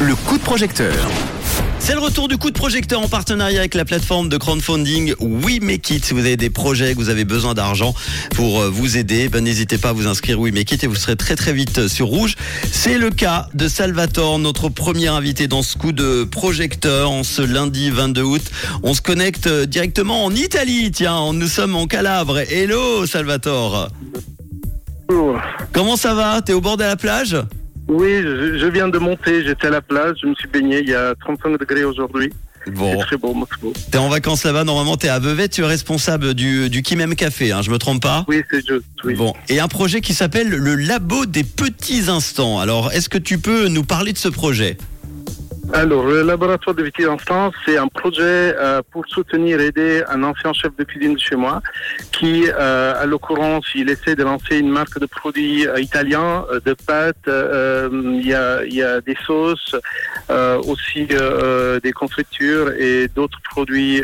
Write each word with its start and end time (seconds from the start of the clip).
Le 0.00 0.14
coup 0.14 0.38
de 0.38 0.42
projecteur. 0.42 0.94
C'est 1.78 1.92
le 1.92 2.00
retour 2.00 2.28
du 2.28 2.38
coup 2.38 2.50
de 2.50 2.58
projecteur 2.58 3.00
en 3.00 3.08
partenariat 3.08 3.58
avec 3.60 3.74
la 3.74 3.84
plateforme 3.84 4.30
de 4.30 4.38
crowdfunding 4.38 5.14
We 5.20 5.60
Make 5.60 5.90
It. 5.90 6.04
Si 6.04 6.14
vous 6.14 6.20
avez 6.20 6.38
des 6.38 6.48
projets, 6.48 6.92
que 6.94 6.98
vous 6.98 7.10
avez 7.10 7.24
besoin 7.24 7.52
d'argent 7.52 7.94
pour 8.36 8.60
euh, 8.60 8.70
vous 8.70 8.96
aider, 8.96 9.28
ben, 9.28 9.44
n'hésitez 9.44 9.76
pas 9.76 9.90
à 9.90 9.92
vous 9.92 10.06
inscrire 10.06 10.40
We 10.40 10.50
Make 10.52 10.72
It 10.72 10.84
et 10.84 10.86
vous 10.86 10.94
serez 10.94 11.16
très 11.16 11.36
très 11.36 11.52
vite 11.52 11.88
sur 11.88 12.06
rouge. 12.06 12.36
C'est 12.72 12.96
le 12.96 13.10
cas 13.10 13.48
de 13.52 13.68
Salvatore, 13.68 14.38
notre 14.38 14.70
premier 14.70 15.08
invité 15.08 15.46
dans 15.46 15.62
ce 15.62 15.76
coup 15.76 15.92
de 15.92 16.24
projecteur 16.24 17.10
en 17.10 17.22
ce 17.22 17.42
lundi 17.42 17.90
22 17.90 18.22
août. 18.22 18.42
On 18.82 18.94
se 18.94 19.02
connecte 19.02 19.46
euh, 19.46 19.66
directement 19.66 20.24
en 20.24 20.34
Italie. 20.34 20.90
Tiens, 20.90 21.32
nous 21.34 21.48
sommes 21.48 21.76
en 21.76 21.86
Calabre. 21.86 22.38
Hello 22.38 23.04
Salvatore. 23.04 23.90
Comment 25.72 25.96
ça 25.96 26.14
va? 26.14 26.42
T'es 26.42 26.52
au 26.52 26.60
bord 26.60 26.76
de 26.76 26.84
la 26.84 26.96
plage? 26.96 27.36
Oui, 27.88 28.22
je, 28.22 28.58
je 28.58 28.66
viens 28.66 28.88
de 28.88 28.98
monter, 28.98 29.44
j'étais 29.44 29.66
à 29.66 29.70
la 29.70 29.80
plage, 29.82 30.18
je 30.22 30.28
me 30.28 30.34
suis 30.34 30.48
baigné, 30.48 30.80
il 30.80 30.88
y 30.88 30.94
a 30.94 31.14
35 31.20 31.58
degrés 31.58 31.84
aujourd'hui. 31.84 32.32
Bon. 32.66 32.92
C'est 32.92 33.06
très 33.06 33.16
beau. 33.16 33.34
T'es 33.90 33.98
en 33.98 34.08
vacances 34.08 34.44
là-bas, 34.44 34.64
normalement 34.64 34.96
t'es 34.96 35.08
à 35.08 35.18
Vevey, 35.18 35.48
tu 35.48 35.62
es 35.62 35.66
responsable 35.66 36.34
du, 36.34 36.68
du 36.68 36.82
Kimem 36.82 37.14
Café, 37.14 37.52
hein, 37.52 37.62
je 37.62 37.70
me 37.70 37.78
trompe 37.78 38.02
pas? 38.02 38.24
Oui, 38.28 38.42
c'est 38.50 38.64
juste, 38.66 38.84
oui. 39.02 39.14
Bon, 39.14 39.34
et 39.48 39.60
un 39.60 39.68
projet 39.68 40.00
qui 40.02 40.14
s'appelle 40.14 40.48
le 40.48 40.74
Labo 40.74 41.26
des 41.26 41.42
petits 41.42 42.04
instants. 42.08 42.60
Alors, 42.60 42.92
est-ce 42.92 43.08
que 43.08 43.18
tu 43.18 43.38
peux 43.38 43.68
nous 43.68 43.84
parler 43.84 44.12
de 44.12 44.18
ce 44.18 44.28
projet? 44.28 44.76
Alors, 45.72 46.04
le 46.04 46.22
laboratoire 46.22 46.74
de 46.74 46.90
instants, 47.08 47.52
c'est 47.64 47.78
un 47.78 47.86
projet 47.86 48.20
euh, 48.58 48.82
pour 48.90 49.06
soutenir 49.06 49.60
et 49.60 49.66
aider 49.66 50.02
un 50.08 50.22
ancien 50.24 50.52
chef 50.52 50.76
de 50.76 50.84
cuisine 50.84 51.14
de 51.14 51.20
chez 51.20 51.36
moi 51.36 51.62
qui, 52.12 52.48
euh, 52.48 52.92
à 53.00 53.06
l'occurrence, 53.06 53.64
il 53.76 53.88
essaie 53.88 54.16
de 54.16 54.24
lancer 54.24 54.58
une 54.58 54.68
marque 54.68 54.98
de 54.98 55.06
produits 55.06 55.66
euh, 55.68 55.80
italiens, 55.80 56.44
euh, 56.50 56.60
de 56.64 56.74
pâtes, 56.74 57.16
euh, 57.28 57.88
il 57.92 58.26
y, 58.26 58.34
a, 58.34 58.64
y 58.66 58.82
a 58.82 59.00
des 59.00 59.16
sauces, 59.26 59.76
aussi 60.72 61.06
des 61.06 61.92
confitures 61.92 62.72
et 62.78 63.08
d'autres 63.08 63.40
produits 63.50 64.02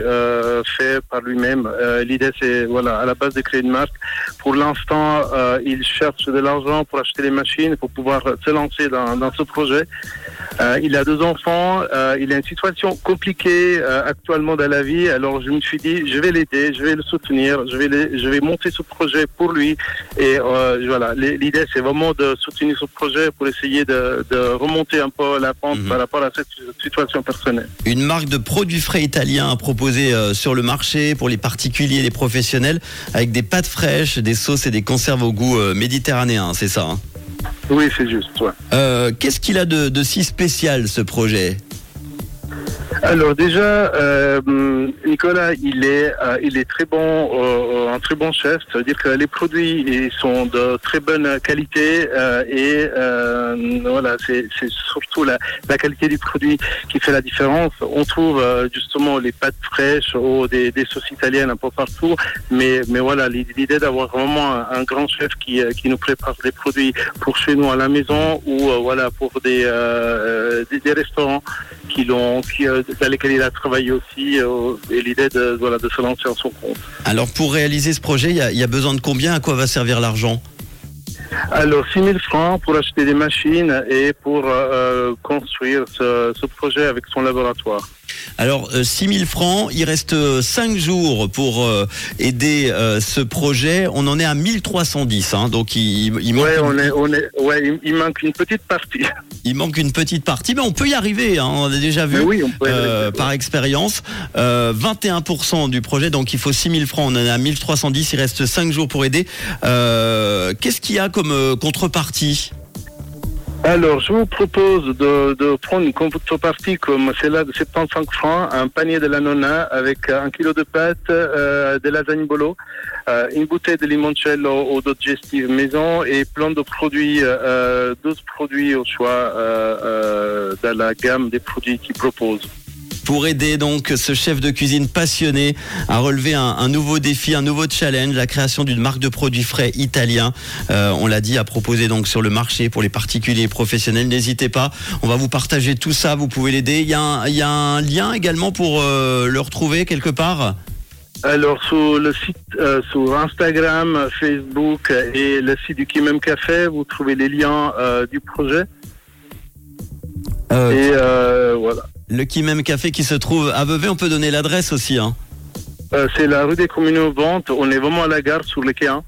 faits 0.77 1.01
par 1.11 1.21
lui-même. 1.21 1.71
L'idée, 2.05 2.31
c'est 2.41 2.65
voilà, 2.65 2.99
à 2.99 3.07
la 3.07 3.15
base 3.15 3.35
de 3.35 3.41
créer 3.41 3.61
une 3.61 3.71
marque. 3.71 3.95
Pour 4.39 4.55
l'instant, 4.55 5.23
il 5.65 5.85
cherche 5.85 6.27
de 6.27 6.41
l'argent 6.41 6.85
pour 6.85 6.99
acheter 6.99 7.23
les 7.23 7.31
machines, 7.31 7.77
pour 7.77 7.91
pouvoir 7.91 8.23
se 8.45 8.51
lancer 8.51 8.89
dans, 8.89 9.17
dans 9.17 9.33
ce 9.33 9.45
projet. 9.45 9.85
Il 10.83 10.97
a 10.97 11.05
deux 11.05 11.23
enfants, 11.23 11.56
euh, 11.93 12.17
il 12.23 12.33
a 12.33 12.37
une 12.37 12.49
situation 12.53 12.97
compliquée 13.11 13.79
euh, 13.79 14.13
actuellement 14.13 14.57
dans 14.57 14.69
la 14.69 14.83
vie. 14.83 15.09
Alors 15.09 15.43
je 15.43 15.51
me 15.51 15.61
suis 15.61 15.79
dit, 15.79 15.97
je 16.13 16.19
vais 16.19 16.33
l'aider, 16.33 16.73
je 16.77 16.83
vais 16.83 16.95
le 16.95 17.03
soutenir, 17.03 17.53
je 17.71 17.77
vais, 17.77 17.89
je 18.23 18.29
vais 18.29 18.41
monter 18.41 18.71
ce 18.71 18.83
projet 18.83 19.25
pour 19.39 19.53
lui. 19.53 19.77
Et 20.19 20.39
euh, 20.39 20.85
voilà, 20.87 21.15
l'idée 21.15 21.65
c'est 21.73 21.81
vraiment 21.81 22.13
de 22.13 22.37
soutenir 22.45 22.77
ce 22.79 22.87
projet 22.87 23.31
pour 23.37 23.47
essayer 23.47 23.85
de, 23.85 24.25
de 24.31 24.39
remonter 24.65 25.01
un 25.01 25.11
peu 25.11 25.39
la 25.39 25.55
pente 25.55 25.77
Mhm. 25.77 25.89
par 25.89 25.99
rapport 25.99 26.23
à 26.23 26.31
cette 26.35 26.47
situation 26.83 27.23
personnelle. 27.23 27.69
Une 27.85 28.03
marque 28.03 28.29
de 28.29 28.39
produits 28.39 28.81
frais 28.81 29.03
italiens 29.03 29.57
euh, 29.57 30.35
sur 30.35 30.55
le 30.55 30.63
marché 30.63 31.15
pour 31.15 31.29
les 31.29 31.37
particuliers 31.37 31.99
et 31.99 32.03
les 32.03 32.11
professionnels 32.11 32.81
avec 33.15 33.33
des 33.33 33.43
pâtes 33.43 33.67
fraîches, 33.67 34.19
des 34.19 34.35
sauces 34.35 34.67
et 34.67 34.71
des 34.71 34.83
conserves 34.83 35.23
au 35.23 35.33
goût 35.33 35.57
méditerranéen, 35.75 36.55
c'est 36.55 36.69
ça 36.69 36.83
hein? 36.83 36.99
Oui, 37.71 37.89
c'est 37.97 38.09
juste. 38.09 38.29
Euh, 38.73 39.11
Qu'est-ce 39.19 39.41
qu'il 39.41 39.59
a 39.59 39.65
de, 39.65 39.89
de 39.89 40.03
si 40.03 40.25
spécial 40.25 40.89
ce 40.89 41.01
projet? 41.01 41.57
Alors 43.07 43.37
déjà, 43.37 43.95
euh, 43.95 44.41
Nicolas, 45.07 45.55
il 45.55 45.85
est, 45.85 46.13
euh, 46.21 46.39
il 46.43 46.59
est 46.59 46.65
très 46.65 46.87
bon, 46.87 46.99
euh, 46.99 47.95
un 47.95 48.01
très 48.01 48.17
bon 48.17 48.33
chef. 48.33 48.61
Ça 48.73 48.79
veut 48.79 48.85
dire 48.85 48.99
que 48.99 49.11
les 49.11 49.29
produits 49.29 49.85
ils 49.87 50.11
sont 50.11 50.47
de 50.47 50.77
très 50.79 50.99
bonne 50.99 51.39
qualité 51.39 52.09
euh, 52.13 52.43
et 52.49 52.91
euh, 52.97 53.79
voilà, 53.85 54.17
c'est 54.27 54.49
surtout 54.69 55.23
la, 55.23 55.39
la 55.69 55.79
qualité 55.79 56.09
du 56.09 56.19
produit 56.19 56.59
qui 56.89 56.99
fait 56.99 57.13
la 57.13 57.21
différence. 57.21 57.73
On 57.81 58.05
trouve 58.05 58.41
euh, 58.41 58.69
justement 58.75 59.19
les 59.19 59.31
pâtes 59.31 59.55
fraîches 59.63 60.17
ou 60.17 60.49
des, 60.49 60.73
des 60.73 60.85
sauces 60.87 61.11
italiennes 61.13 61.51
un 61.51 61.57
peu 61.57 61.71
partout, 61.71 62.17
mais 62.51 62.81
mais 62.89 62.99
voilà, 62.99 63.29
l'idée 63.29 63.79
d'avoir 63.79 64.09
vraiment 64.09 64.65
un, 64.69 64.83
grand 64.83 65.07
chef 65.07 65.31
qui 65.39 65.63
qui 65.81 65.89
nous 65.89 65.99
prépare 65.99 66.35
des 66.43 66.51
produits 66.51 66.93
pour 67.21 67.37
chez 67.37 67.55
nous 67.55 67.71
à 67.71 67.77
la 67.77 67.89
maison 67.89 68.43
ou 68.47 68.59
voilà 68.83 69.13
pour 69.13 69.31
des, 69.45 69.63
des 70.71 70.81
des 70.81 70.93
restaurants 70.93 71.43
qui 71.97 72.05
l'ont, 72.05 72.43
qui, 72.43 72.69
euh, 72.69 72.83
dans 73.01 73.09
lesquels 73.09 73.33
il 73.33 73.43
a 73.43 73.51
travaillé 73.51 73.91
aussi, 73.91 74.39
euh, 74.39 74.75
et 74.91 75.01
l'idée 75.01 75.31
de, 75.31 75.57
voilà, 75.59 75.79
de 75.79 75.89
se 75.89 76.03
lancer 76.03 76.29
en 76.29 76.35
son 76.35 76.51
compte. 76.51 76.77
Alors 77.07 77.27
pour 77.33 77.55
réaliser 77.55 77.95
ce 77.95 78.01
projet, 78.03 78.29
il 78.31 78.37
y, 78.37 78.41
a- 78.43 78.53
il 78.53 78.59
y 78.59 78.63
a 78.63 78.67
besoin 78.67 78.93
de 78.95 79.01
combien? 79.01 79.33
À 79.33 79.41
quoi 79.41 79.55
va 79.55 79.67
servir 79.67 79.99
l'argent? 80.01 80.43
Alors, 81.51 81.85
6 81.93 82.03
000 82.05 82.19
francs 82.19 82.61
pour 82.63 82.77
acheter 82.77 83.05
des 83.05 83.15
machines 83.15 83.83
et 83.91 84.13
pour 84.13 84.43
euh, 84.47 85.15
construire 85.23 85.85
ce, 85.93 86.33
ce 86.39 86.47
projet 86.47 86.85
avec 86.87 87.05
son 87.13 87.23
laboratoire. 87.23 87.89
Alors, 88.39 88.69
euh, 88.75 88.85
6 88.85 89.09
000 89.19 89.27
francs, 89.27 89.71
il 89.75 89.85
reste 89.85 90.15
5 90.41 90.77
jours 90.77 91.31
pour 91.31 91.65
euh, 91.65 91.87
aider 92.19 92.71
euh, 92.71 93.01
ce 93.01 93.21
projet. 93.21 93.87
On 93.93 94.07
en 94.07 94.19
est 94.19 94.25
à 94.25 94.35
1310, 94.35 95.35
hein, 95.35 95.49
donc 95.49 95.77
il, 95.77 96.15
il 96.21 96.35
manque, 96.35 96.45
Ouais, 96.45 96.59
on 96.63 96.79
est, 96.79 96.91
on 96.91 97.13
est, 97.13 97.29
ouais, 97.41 97.63
il, 97.65 97.79
il 97.83 97.95
manque 97.95 98.23
une 98.23 98.33
petite 98.33 98.63
partie. 98.63 99.03
il 99.45 99.55
manque 99.55 99.79
une 99.79 99.93
petite 99.93 100.25
partie, 100.25 100.55
mais 100.55 100.61
on 100.61 100.73
peut 100.73 100.89
y 100.89 100.95
arriver, 100.95 101.39
hein, 101.39 101.49
on 101.49 101.65
a 101.67 101.79
déjà 101.79 102.07
vu. 102.07 102.21
Oui, 102.21 102.43
on 102.43 102.51
euh, 102.67 103.11
par 103.11 103.31
expérience, 103.31 104.03
euh, 104.37 104.73
21% 104.73 105.71
du 105.71 105.81
projet, 105.83 106.11
donc 106.11 106.33
il 106.33 106.39
faut 106.39 106.53
6 106.53 106.71
000 106.71 106.87
francs, 106.87 107.11
on 107.11 107.17
en 107.17 107.25
est 107.25 107.31
à 107.31 107.39
1310, 107.39 108.13
il 108.13 108.17
reste 108.21 108.45
5 108.45 108.73
jours 108.73 108.89
pour 108.89 109.05
aider. 109.05 109.27
Euh, 109.65 110.53
Qu'est-ce 110.61 110.81
qu'il 110.81 110.97
y 110.97 110.99
a 110.99 111.09
comme 111.09 111.31
euh, 111.31 111.57
contrepartie? 111.57 112.51
Alors, 113.67 113.99
je 113.99 114.13
vous 114.13 114.27
propose 114.27 114.97
de, 114.97 115.35
de 115.35 115.57
prendre 115.57 115.85
une 115.85 115.93
contrepartie 115.93 116.77
comme 116.77 117.13
celle-là 117.21 117.43
de 117.43 117.53
75 117.53 118.07
francs, 118.13 118.49
un 118.53 118.69
panier 118.69 119.01
de 119.01 119.09
la 119.09 119.19
nonna 119.19 119.63
avec 119.63 120.09
un 120.09 120.31
kilo 120.31 120.53
de 120.53 120.63
pâtes, 120.63 121.11
euh, 121.11 121.77
de 121.81 121.89
lasagne 121.89 122.27
bolo, 122.27 122.57
euh, 123.09 123.29
une 123.35 123.47
bouteille 123.47 123.77
de 123.77 123.87
limoncello 123.87 124.81
d'eau 124.83 124.95
digestive 124.95 125.51
maison 125.51 126.05
et 126.05 126.25
plein 126.25 126.53
de 126.53 126.63
produits, 126.63 127.19
euh, 127.25 127.97
12 128.05 128.23
produits 128.37 128.77
au 128.77 128.85
choix 128.85 129.09
euh, 129.09 129.79
euh, 129.83 130.55
dans 130.63 130.79
la 130.79 130.95
gamme 130.95 131.29
des 131.29 131.41
produits 131.41 131.81
qu'ils 131.81 131.97
proposent. 131.97 132.49
Pour 133.07 133.27
aider 133.29 133.57
donc 133.57 133.93
ce 133.97 134.13
chef 134.15 134.41
de 134.41 134.51
cuisine 134.51 134.89
passionné 134.89 135.55
à 135.89 135.99
relever 135.99 136.35
un, 136.35 136.43
un 136.59 136.69
nouveau 136.69 136.99
défi, 136.99 137.35
un 137.35 137.41
nouveau 137.41 137.65
challenge, 137.71 138.15
la 138.15 138.27
création 138.27 138.65
d'une 138.65 138.81
marque 138.81 138.99
de 138.99 139.09
produits 139.09 139.45
frais 139.45 139.71
italiens. 139.77 140.33
Euh, 140.71 140.91
on 140.99 141.07
l'a 141.07 141.21
dit, 141.21 141.39
à 141.39 141.45
proposer 141.45 141.87
donc 141.89 142.09
sur 142.09 142.21
le 142.21 142.31
marché 142.31 142.69
pour 142.69 142.83
les 142.83 142.89
particuliers 142.89 143.43
et 143.45 143.49
professionnels. 143.49 144.09
N'hésitez 144.09 144.49
pas, 144.49 144.73
on 145.03 145.07
va 145.07 145.15
vous 145.17 145.29
partager 145.29 145.77
tout 145.77 145.93
ça, 145.93 146.17
vous 146.17 146.27
pouvez 146.29 146.51
l'aider. 146.51 146.81
Il 146.81 146.89
y, 146.89 146.95
a 146.95 147.01
un- 147.01 147.27
il 147.29 147.35
y 147.35 147.43
a 147.43 147.49
un 147.49 147.81
lien 147.81 148.13
également 148.13 148.51
pour 148.51 148.81
euh, 148.83 149.29
le 149.29 149.41
retrouver 149.41 149.85
quelque 149.87 150.11
part? 150.11 150.57
Alors 151.23 151.63
sur 151.65 151.99
le 151.99 152.13
site, 152.13 152.37
euh, 152.59 152.83
sur 152.91 153.17
Instagram, 153.17 154.09
Facebook 154.21 154.93
et 155.15 155.41
le 155.41 155.57
site 155.65 155.77
du 155.77 155.87
Kimem 155.87 156.21
Café, 156.21 156.67
vous 156.67 156.85
trouvez 156.85 157.15
les 157.15 157.29
liens 157.29 157.73
euh, 157.79 158.07
du 158.07 158.21
projet. 158.21 158.65
Euh, 160.53 160.71
Et 160.73 160.91
euh, 160.93 161.55
voilà. 161.59 161.83
Le 162.09 162.25
Kimem 162.25 162.63
Café 162.63 162.93
qui 162.93 163.03
se 163.03 163.15
trouve 163.15 163.51
à 163.51 163.65
Vevey, 163.65 163.89
on 163.89 163.97
peut 163.97 164.09
donner 164.09 164.31
l'adresse 164.31 164.73
aussi. 164.73 164.99
Hein. 164.99 165.17
Euh, 165.93 166.07
c'est 166.17 166.27
la 166.27 166.45
rue 166.45 166.55
des 166.55 166.69
Communaux 166.69 167.13
Ventes. 167.13 167.51
On 167.51 167.71
est 167.71 167.79
vraiment 167.79 168.05
à 168.05 168.09
la 168.09 168.23
gare 168.23 168.45
sur 168.45 168.63
le 168.63 168.73
quai 168.73 168.87
1. 168.87 169.03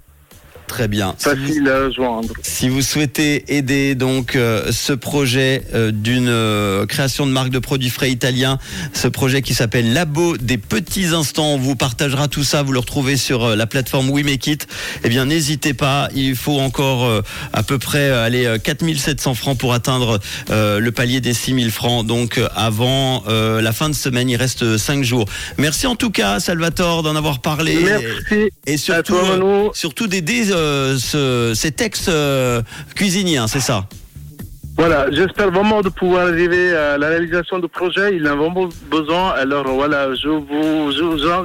Très 0.69 0.87
bien. 0.87 1.15
Si 1.19 1.29
vous- 1.29 1.35
Facile 1.47 1.69
à 1.69 1.91
joindre. 1.91 2.29
Si 2.43 2.69
vous 2.69 2.83
souhaitez 2.83 3.45
aider 3.57 3.95
donc 3.95 4.37
euh, 4.37 4.71
ce 4.71 4.93
projet 4.93 5.63
euh, 5.75 5.91
d'une 5.91 6.29
euh, 6.29 6.87
création 6.87 7.27
de 7.27 7.33
marque 7.33 7.51
de 7.51 7.59
produits 7.59 7.91
frais 7.91 8.11
italiens, 8.11 8.59
ce 8.93 9.09
projet 9.09 9.43
qui 9.43 9.55
s'appelle 9.55 9.93
Labo 9.93 10.37
des 10.37 10.59
petits 10.59 11.07
instants, 11.07 11.55
on 11.55 11.59
vous 11.59 11.75
partagera 11.75 12.29
tout 12.29 12.45
ça, 12.45 12.63
vous 12.63 12.73
le 12.73 12.79
retrouvez 12.79 13.17
sur 13.17 13.57
la 13.57 13.67
plateforme 13.67 14.11
We 14.11 14.25
Make 14.25 14.47
It. 14.47 14.67
Eh 15.05 15.09
bien, 15.09 15.25
n'hésitez 15.25 15.75
pas, 15.75 16.09
il 16.15 16.37
faut 16.37 16.59
encore 16.61 17.23
à 17.53 17.63
peu 17.63 17.79
près 17.79 18.11
aller 18.11 18.45
euh, 18.45 18.59
4700 18.59 19.35
francs 19.35 19.59
pour 19.59 19.73
atteindre 19.75 20.21
le 20.51 20.91
palier 20.91 21.21
des 21.21 21.33
6000 21.35 21.71
francs. 21.71 22.07
Donc 22.07 22.39
avant 22.55 23.25
la 23.27 23.73
fin 23.73 23.89
de 23.89 23.95
semaine, 23.95 24.29
il 24.29 24.37
reste 24.37 24.77
5 24.77 25.03
jours. 25.03 25.25
Merci 25.57 25.87
en 25.87 25.97
tout 25.97 26.11
cas 26.11 26.41
Salvatore 26.41 27.03
d'en 27.03 27.17
avoir 27.17 27.41
parlé 27.41 27.79
Merci. 27.83 28.51
et 28.67 28.75
À 28.75 28.77
surtout 28.77 29.13
toi, 29.15 29.31
euh, 29.31 29.39
Manu. 29.39 29.69
surtout 29.75 30.07
d'aider 30.07 30.51
ce- 30.99 31.53
ces 31.55 31.73
textes 31.73 32.09
euh, 32.09 32.63
cuisiniers, 32.95 33.39
hein, 33.39 33.47
c'est 33.49 33.61
ça. 33.61 33.87
Voilà, 34.77 35.11
j'espère 35.11 35.51
vraiment 35.51 35.81
de 35.83 35.89
pouvoir 35.89 36.29
arriver 36.29 36.73
à 36.73 36.97
la 36.99 37.09
réalisation 37.09 37.59
du 37.59 37.67
projet. 37.67 38.15
Il 38.15 38.29
en 38.29 38.33
a 38.33 38.37
vraiment 38.37 38.69
besoin. 38.89 39.31
Alors 39.31 39.67
voilà, 39.75 40.15
je 40.15 40.29
vous, 40.29 40.93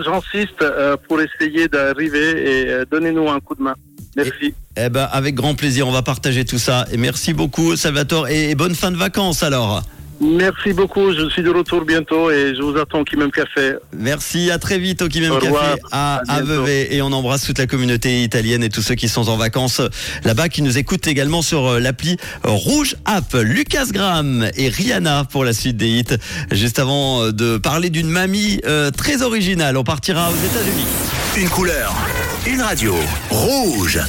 j'insiste 0.04 0.62
euh, 0.62 0.96
pour 1.08 1.18
essayer 1.20 1.68
d'arriver 1.68 2.28
et 2.30 2.70
euh, 2.70 2.86
donnez-nous 2.92 3.28
un 3.30 3.40
coup 3.40 3.56
de 3.56 3.64
main. 3.64 3.74
Merci. 4.16 4.54
Eh 4.78 4.90
ben, 4.90 5.08
avec 5.12 5.34
grand 5.34 5.56
plaisir, 5.56 5.88
on 5.88 5.92
va 5.92 6.04
partager 6.04 6.46
tout 6.46 6.60
ça. 6.60 6.86
Et 6.92 6.98
merci 6.98 7.34
beaucoup, 7.34 7.76
Salvatore, 7.76 8.28
et, 8.28 8.52
et 8.52 8.56
bonne 8.56 8.76
fin 8.76 8.92
de 8.92 8.98
vacances 8.98 9.42
alors. 9.42 9.82
Merci 10.22 10.74
beaucoup. 10.74 11.12
Je 11.12 11.30
suis 11.30 11.44
de 11.44 11.50
retour 11.50 11.84
bientôt 11.86 12.32
et 12.32 12.54
je 12.56 12.62
vous 12.62 12.78
attends 12.78 13.00
au 13.00 13.04
Kimem 13.04 13.32
Café. 13.32 13.74
Merci, 13.98 14.52
à 14.52 14.58
très 14.58 14.78
vite 14.80 15.02
au 15.02 15.08
Kimem 15.08 15.32
Au 15.32 15.38
Café 15.40 15.56
à, 15.92 16.22
À. 16.28 16.42
Vevey. 16.42 16.88
Et 16.92 17.02
on 17.02 17.12
embrasse 17.12 17.44
toute 17.46 17.60
la 17.60 17.68
communauté 17.68 18.24
italienne 18.24 18.64
et 18.64 18.70
tous 18.70 18.82
ceux 18.82 18.96
qui 18.96 19.10
sont 19.10 19.30
en 19.30 19.38
vacances 19.38 19.82
là-bas, 20.24 20.50
qui 20.50 20.62
nous 20.62 20.78
écoutent 20.78 21.08
également 21.08 21.42
sur 21.42 21.66
euh, 21.68 21.80
l'appli 21.80 22.18
Rouge 22.44 22.96
App. 23.06 23.34
Lucas 23.34 23.88
Graham 23.92 24.48
et 24.56 24.70
Rihanna 24.70 25.26
pour 25.26 25.44
la 25.44 25.54
suite 25.54 25.78
des 25.78 25.90
hits. 25.90 26.18
Juste 26.52 26.80
avant 26.80 27.24
euh, 27.24 27.32
de 27.32 27.58
parler 27.58 27.90
d'une 27.90 28.10
mamie 28.10 28.62
euh, 28.66 28.92
très 28.92 29.22
originale, 29.24 29.78
on 29.78 29.84
partira 29.84 30.30
aux 30.30 30.46
États-Unis. 30.46 30.86
Une 31.38 31.50
couleur, 31.50 31.94
une 32.46 32.62
radio. 32.62 32.96
Rouge. 33.30 34.00